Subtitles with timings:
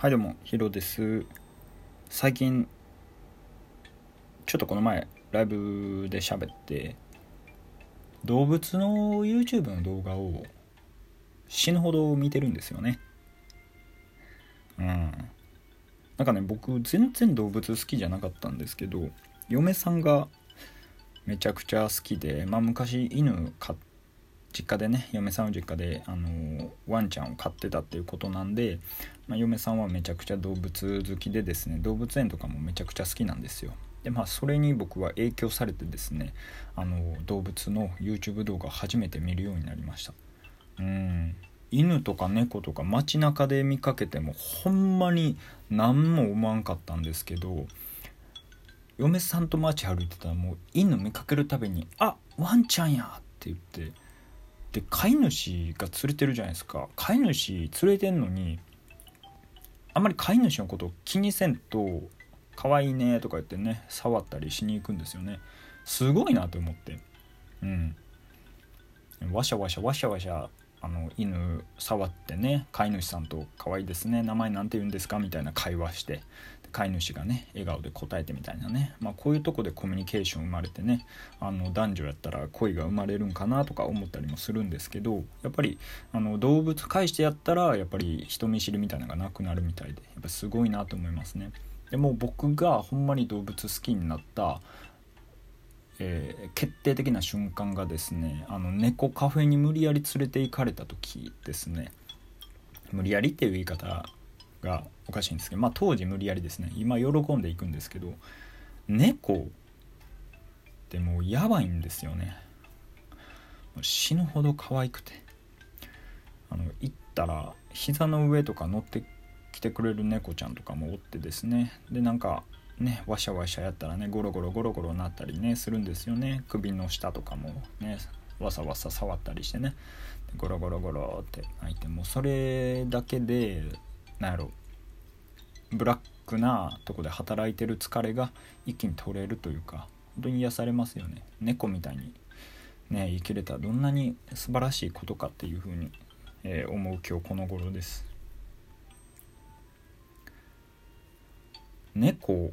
[0.00, 1.26] はいどうもヒロです。
[2.08, 2.66] 最近
[4.46, 6.96] ちょっとこの前ライブで喋って
[8.24, 10.44] 動物の YouTube の動画を
[11.48, 12.98] 死ぬほど見てるんですよね。
[14.78, 15.12] うん。
[16.16, 19.10] なんかね僕全然動物好きじゃなかったんですけど
[19.50, 20.28] 嫁さんが
[21.26, 23.89] めちゃくちゃ好きでまあ昔犬飼って
[24.52, 28.78] 実家でね嫁さんの実家であのワンちゃんを飼ってたっていうことなんで、
[29.28, 33.72] まあ、嫁さんはめちゃくちゃ動物好きでですね動物園とかもめちゃくちゃ好きなんですよ。
[34.02, 36.32] でまあそれに僕は影響されてですね
[36.74, 40.14] あの動物の YouTube 動画を初めて見るようになりました。
[40.78, 41.36] うん。
[41.70, 45.38] 犬とか猫とか街中で見かけてもほんまに
[45.70, 47.66] 何も思わんかったんですけど
[48.98, 53.92] 嫁さんと街歩いてたらもう犬見かけるたびに「あワンちゃんや!」って言って
[54.72, 56.88] で飼い主が連れてるじゃないですか。
[56.96, 58.58] 飼い主連れてんのに
[59.92, 62.02] あんまり飼い主のことを気にせんと
[62.54, 65.40] 「可愛いね」とか言ってね触ったりしに行くんですよね。
[65.84, 67.00] すごいなと思って。
[67.62, 67.96] うん。
[69.32, 70.48] わしゃわしゃわしゃわしゃ
[70.80, 76.22] あの犬触ってね飼い主さんと「可愛いですね名前なんて言うんですか?」みたいな会話して。
[76.70, 81.06] 飼い主がね笑顔で答えてみたいなね、まあ、こういうとこでコミュニケーション生まれてね
[81.40, 85.78] あの男女やったら恋が生まれるんかなとか思ったりもするんですけどやっぱり
[86.12, 91.52] あの動物介してやったらやっぱり人見知りみたいなのがなくなるみたいでやっぱすごいなと思いますね。
[91.90, 94.60] でも僕がほんまに動物好きになった
[96.02, 101.92] えー、決定的な瞬間がですねあの猫カフェに無理やり連れて行かれた時ですね
[102.90, 104.06] 無理やりっていう言い方
[104.62, 108.14] がおかしいんですけどまあ当時無理やりですね今喜んでいくんですけど
[108.88, 109.46] 猫っ
[110.88, 112.36] てもうやばいんですよね。
[113.82, 115.12] 死ぬほど可愛くて。
[116.50, 119.04] あの行ったら膝の上とか乗って
[119.52, 121.72] きてくれる猫ちゃんとかもおってですね。
[121.90, 122.42] でなんか
[122.78, 126.42] ねワシャワシャやったらねゴロゴロゴロゴロなったりねするんですよね。
[126.48, 127.98] 首の下とかもね
[128.40, 129.76] わさわさ触ったりしてね。
[130.36, 133.62] ゴロゴロゴロって泣いてもうそれだけで
[134.20, 134.50] なんやろ
[135.72, 138.30] ブラックなとこで働いてる疲れが
[138.66, 141.22] 一気に取れるというか本当に癒されますよね。
[141.40, 142.12] 猫みたいに
[142.90, 145.90] ね生きれたらどんなに素晴らしいことかっていうふうに、
[146.44, 148.04] えー、思う今日この頃です。
[151.94, 152.50] 猫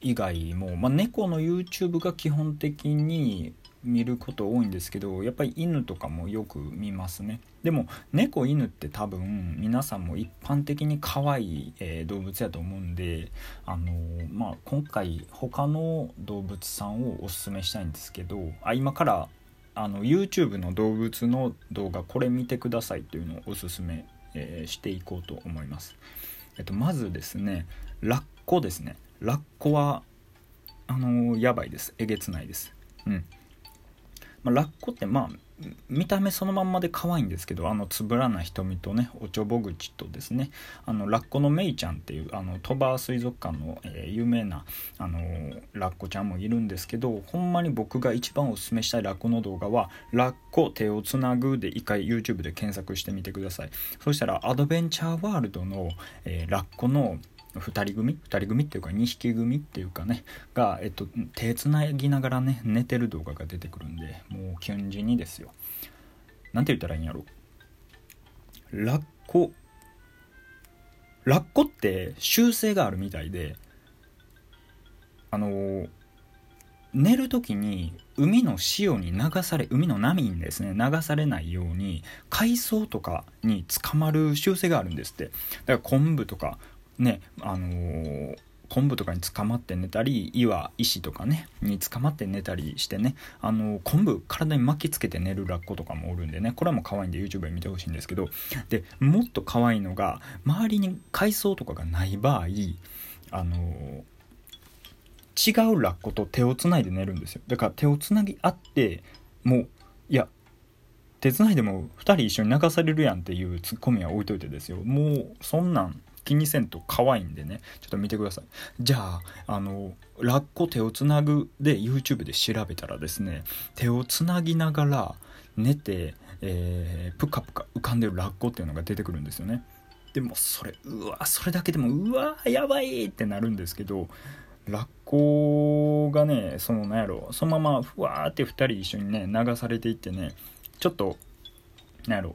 [0.00, 3.52] 以外も、まあ、猫の YouTube が基本的に
[3.82, 7.40] 見ること多いんですけどやっぱり犬とかもよく見ますね。
[7.62, 13.30] でも猫犬って多分皆さんも一般的に可愛い、えー、動物やと思うんで
[13.66, 19.28] あのー、まあ今回他の動物さんをおすすめしたいんですけどあ今から
[19.74, 25.96] あの YouTube の動物の動画これ見てくださいというのをおすすめ、えー、していこうと思います。
[26.58, 27.66] えっとまずですね
[28.00, 28.96] ラッコですね。
[29.20, 30.02] ラッコは
[30.86, 31.94] あのやばいです。
[31.98, 32.74] えげつないです。
[33.06, 33.24] うん。
[34.42, 35.30] まあ、ラッコってまあ
[35.88, 40.50] 見た目そのまんまで可愛いんですけどあのつぶらな瞳とねおちょぼ口とですね
[40.86, 44.64] あのラッコのメイちゃんっていうあの鳥羽水族館の、えー、有名な
[44.98, 45.18] あの
[45.72, 53.70] ラッコちゃんもいるんですけどほんまに僕が一番おすすめしたいラッコの動画は「ラッコ手をつなぐ」で一回 YouTube で検索してみてください。
[54.02, 55.90] そしたらアドベンチャーワールドの、
[56.24, 57.18] えー、ラッコの
[57.54, 60.24] 2人組？2人組っていうか2匹組っていうかね。
[60.54, 65.52] が、えっと、手つなぎながらね寝てる動画が出てくるんでもうキュン死にですよ。
[66.52, 67.24] なんて言ったらいいんやろ？
[68.72, 69.52] ラッコ。
[71.24, 73.56] ラッコって習性があるみたいで
[75.30, 75.86] あの
[76.92, 85.26] 寝る時に海の潮に流され海の波にですね流されないように海藻とかに捕まる習性があるんですって。
[85.26, 85.32] だか
[85.74, 86.58] ら昆布とか
[87.00, 88.36] ねあのー、
[88.68, 98.28] 昆布とかに捕まって寝たり岩石とかねに捕まって寝たりしてねあのー、昆布体に巻きつけて寝るラッコとかもおるんでねこれはもう可愛いんで YouTube で見てほしいんですけど
[98.68, 102.46] でもっと可愛いのが周りに海藻とかがない場合
[103.32, 104.02] あのー
[105.40, 107.42] 違うラッコと手をつないで寝るんですよ。
[107.46, 109.02] だから手をつなぎ合って
[109.42, 109.68] もう
[110.10, 110.28] いや
[111.20, 114.76] 手つないでも2人一緒に流されるやんっていうツッコミは置いといてですよ。
[114.78, 117.60] もうそんなん気にせんと可愛いんでね。
[117.80, 118.44] ちょっと見てください。
[118.80, 123.42] じゃああのラッコ手をつなぐで YouTube で調べたらですね
[123.74, 125.14] 手をつなぎながら
[125.56, 129.64] 寝て、えー、プカプカ浮かんでるラッコっていうのが出てくるんですよね。
[130.12, 134.08] でもそれうわそれだけでもうわやばいってなるんですけど
[134.66, 140.32] ラッコがねそのなんやろそのままふわーって2人一緒にね流されていってね
[140.78, 141.16] ちょっと
[142.06, 142.34] なんやろ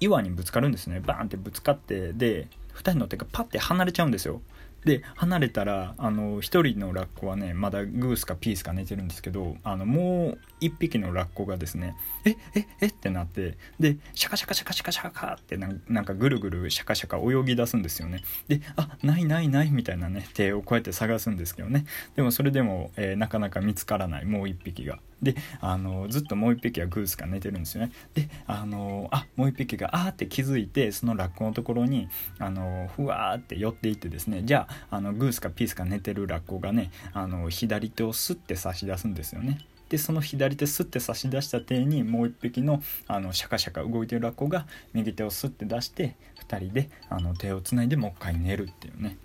[0.00, 1.00] 岩にぶつかるんですね。
[1.00, 2.46] バーンってぶつかってで
[2.78, 4.40] 2人の手がパッて離れちゃうんですよ。
[4.84, 6.40] で離れたらあの1
[6.72, 15.68] 人のラッコはねまだグースカピースカ寝てるんですけどあのもう1匹のラッコがですねえええってなってでシャカシャカシャカシャカシャカってな
[16.02, 18.22] んかぐるぐるシャカシャカ泳ぎ出すんですよね。
[18.46, 21.84] であないないないみたいなね手をこうやって探すんですけどね。
[22.14, 25.00] でもそれでも、えー、なかなか見つからないもう1匹が。
[25.22, 27.92] であのずっともう1匹はグースが寝てるんですよね。
[28.14, 39.58] であのあもう1匹があーって気づいてそのラッコのところにあのふわーって寄っていってですねじゃああのグースかピースか寝てるラッコがねあの左手をスッて差し出すんですよね。
[39.88, 46.14] でその左手スッて差し出した手にもう一匹のあのシャカシャカ動いてるラッコが右手をスッて出して
[46.48, 49.16] 2人であの手をつないでもう一回寝るっていうね。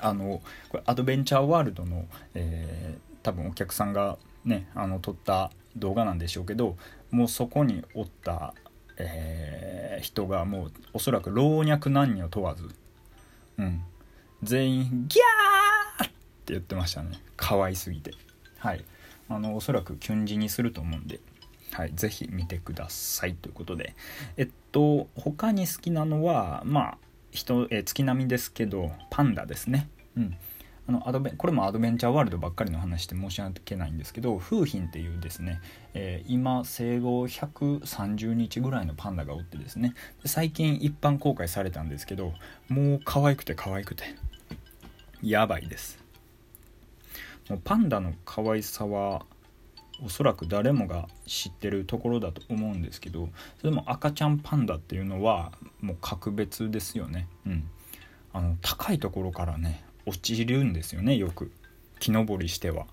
[0.00, 2.04] あのこれアドベンチャーワールドの、
[2.34, 6.76] えー、多分お客さんがねあの撮った動画なんでしょうけど
[7.10, 8.54] もうそこにおった、
[8.96, 12.68] えー、人がもうおそらく老若男女問わず、
[13.58, 13.82] うん、
[14.42, 17.20] 全員ギャーって言ってましたね。
[17.36, 18.12] 可愛すぎて。
[18.58, 18.84] はい。
[19.28, 21.20] あのおそらくキュン字にすると思うんで
[21.72, 23.34] はい、ぜひ見てください。
[23.34, 23.94] ということで。
[24.36, 26.98] えっと他に好きなのはまあ
[27.30, 29.88] 人え月並みですけどパンダですね。
[30.16, 30.36] うん。
[30.88, 35.60] あのアドベこれもアドベンチャーワールドばっかりの話で申し訳ないんですけど風浜っていうですね、
[35.92, 39.92] えー、今生後130日ぐらいのパンダがおってですね
[40.24, 42.32] 最近一般公開されたんですけど
[42.70, 44.04] もう可愛くて可愛くて
[45.22, 45.98] やばいです。
[47.50, 49.26] もうパンダの可愛さは
[50.02, 57.26] おそらく誰もが知ってるところだと思うんですけどそれも赤ちゃんパンダっていうのはもう格別ですよね。
[57.46, 57.68] うん。
[58.32, 61.52] あの高いところからね落ちるんですよねよく。
[62.00, 62.86] 木登りしては。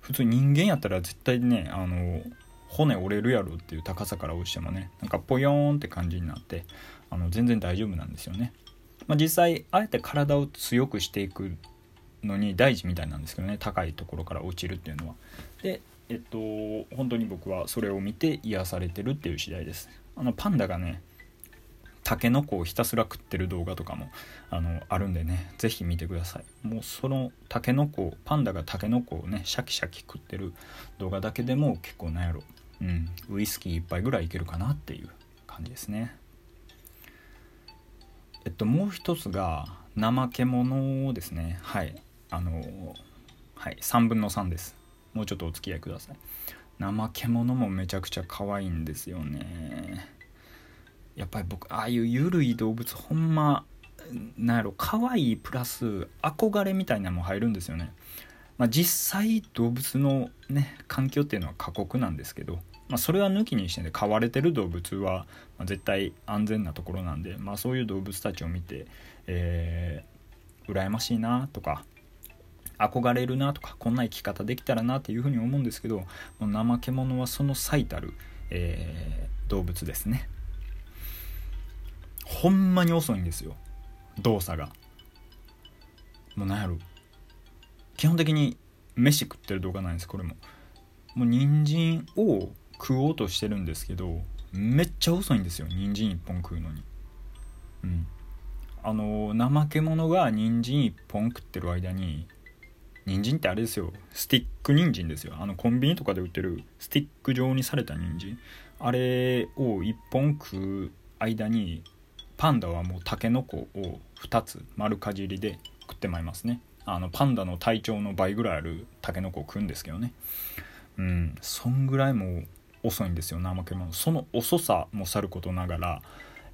[0.00, 2.22] 普通人間やったら絶対ねあの
[2.68, 6.64] 骨折れるやろっていう高さから落ちてもねなんかポヨーンって感じになって
[7.10, 8.52] あの全然大丈夫なんですよね、
[9.08, 11.56] まあ、実際あえて体を強くしていく
[12.22, 15.14] のに大事みたいなんですけどね高いところから落ちるっていうのは。
[15.62, 16.38] でえっと
[16.96, 19.88] 本当に僕はそれを見て癒されてるっていう次第です。
[20.14, 21.02] あのパンダがね
[22.06, 24.12] タケノコをひたすら食ってる動画とかも
[24.48, 26.44] あのあるんでね是非見てください。
[26.64, 30.52] もうそのタケノコパンダがタケノコをねシャキシャキ食ってる
[30.98, 32.44] 動画だけでも結構なんやろ。
[32.80, 35.08] うんウイスキー1杯ぐらいいけるかなっていう
[35.48, 36.14] 感じですね。
[38.44, 39.66] えっともう一つが
[39.98, 41.58] 怠け者ですね。
[41.60, 42.00] はい。
[42.30, 42.94] あの
[43.56, 44.76] はい3分の3です。
[45.12, 46.16] もうちょっとお付き合いください。
[46.80, 50.14] 怠け者もめちゃくちゃ可愛いんですよね。
[51.16, 53.64] やっぱり僕ああいうゆるい動物ほんま
[54.38, 57.92] なんやろ可愛いプラス憧れみたいなのも入るんですよね、
[58.58, 65.26] まあ、実際動物のね環境っていうのは過酷なんですけど、まあ、それは抜きにしてね飼われてる動物は、
[65.58, 68.86] ま絶対安全なところなんで、まあ、そういう動物たちを見て、
[69.26, 71.84] えー、羨ましいなとか
[72.78, 76.02] 憧れるなとかこんな生き方できたらなっていうふうに思うんですけど
[76.38, 78.12] もう怠け者はその最たる、
[78.50, 80.28] えー、動物ですね。
[82.26, 83.54] ほんまに遅いんですよ。
[84.20, 84.68] 動作が。
[86.34, 86.76] もうなんやろ。
[87.96, 88.56] 基本的に
[88.96, 90.34] 飯食ってる動画なんですこれも。
[91.14, 94.20] もう人参を食おうとしてるんですけど
[94.52, 96.82] めっちゃ遅いんですよ人参1本食うのに。
[97.84, 98.06] うん。
[98.82, 102.26] あの怠け者が人参1本食ってる間に
[103.06, 105.34] 人参ってあれですよスティック人参ですよ。
[105.38, 108.38] あのコンビニとかで売ってるスティック状にされた人参。
[108.78, 111.82] あれを1本食う間に
[112.36, 116.60] パンダはもうタケノコを2つ丸かじりで食ってまいりますね。
[116.84, 120.12] あのパンダの体長の倍ぐらいあるタケノコを食うんですけどね。
[120.98, 122.46] うんそんぐらいもう
[122.84, 123.92] 遅いんですよ怠け者。
[123.92, 126.02] その遅さもさることながら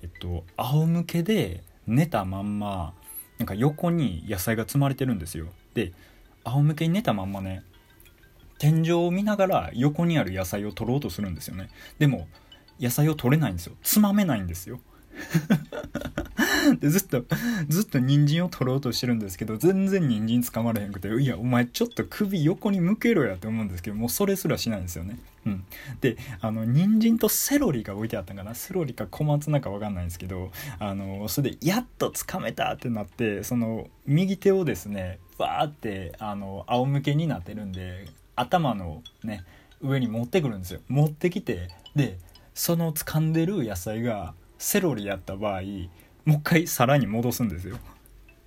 [0.03, 2.95] えっと仰向けで寝たまんま
[3.39, 5.47] なんか横に野菜が積まれてるんですよ。
[5.75, 5.93] で
[6.45, 7.63] 仰向けに寝たまんまね
[8.59, 11.69] 天井を見ながら横にある野菜を取ろうとするんですよね。
[11.99, 12.29] でも
[12.81, 13.75] 野菜を取れないんですよ。
[13.83, 14.81] つまめないんですよ。
[16.81, 17.25] でずっと
[17.69, 25.19] ずっと人参を取ろうとしてるんですけど全然人参つかまれへんくていやお前ちょっと首横に向けろやって思うんですけどもうそれすらしないんですよね。
[25.47, 25.65] うん。
[26.01, 28.55] であの人参とセロリが置いてあったんかな。
[28.55, 39.45] セロリか小松菜か分かんないんですけどあのそれでやっとつかめたってなってその右手をですねわーってあの仰向けになってるんで頭のね
[39.81, 40.81] 上に持ってくるんですよ。
[40.89, 42.19] 持ってきてで
[42.55, 45.63] その掴んでる野菜がセロリやった場合
[46.25, 47.79] もう一回皿に戻すんですよ。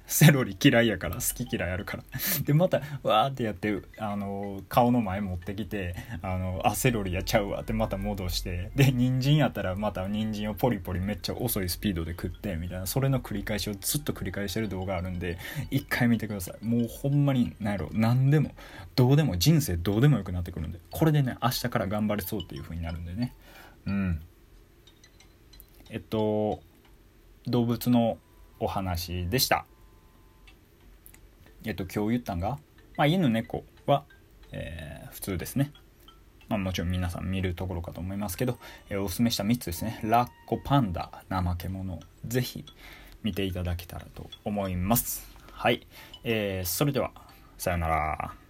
[0.07, 2.03] セロリ嫌いやから好き嫌いあるから。
[2.45, 15.37] でまたわーってやってあの顔の前持ってきてあのあセロリやっちゃうわってまた戻してで人参やったらまた人参をポリポリめっちゃ遅いスピードで食ってみたいなそれの繰り返しをずっと繰り返してる動画あるんで
[15.69, 16.65] 一回見てください。
[16.65, 18.51] もうほんまに何やろ何でも
[18.95, 23.33] どうでも人生どうでもよくなってくるんでこれでね明日から頑張れそうっていう風になるんでね。
[23.85, 24.21] うん。
[25.89, 26.61] えっと
[27.47, 28.17] 動物の
[28.59, 29.65] お話でした。
[31.63, 32.59] えっと今日言ったんが、
[32.97, 34.05] まあ、犬猫は、
[34.51, 35.71] えー、普通ですね。
[36.47, 39.99] まあ、もちろん皆さん見るところかと思いますけど、えー、おすすめした3つですね。
[40.03, 42.65] ラッコパンダ怠け者ぜひ
[43.23, 45.27] 見ていただけたらと思います。
[45.51, 45.87] はい、
[46.23, 47.11] えー、それでは
[47.57, 48.44] さようなら。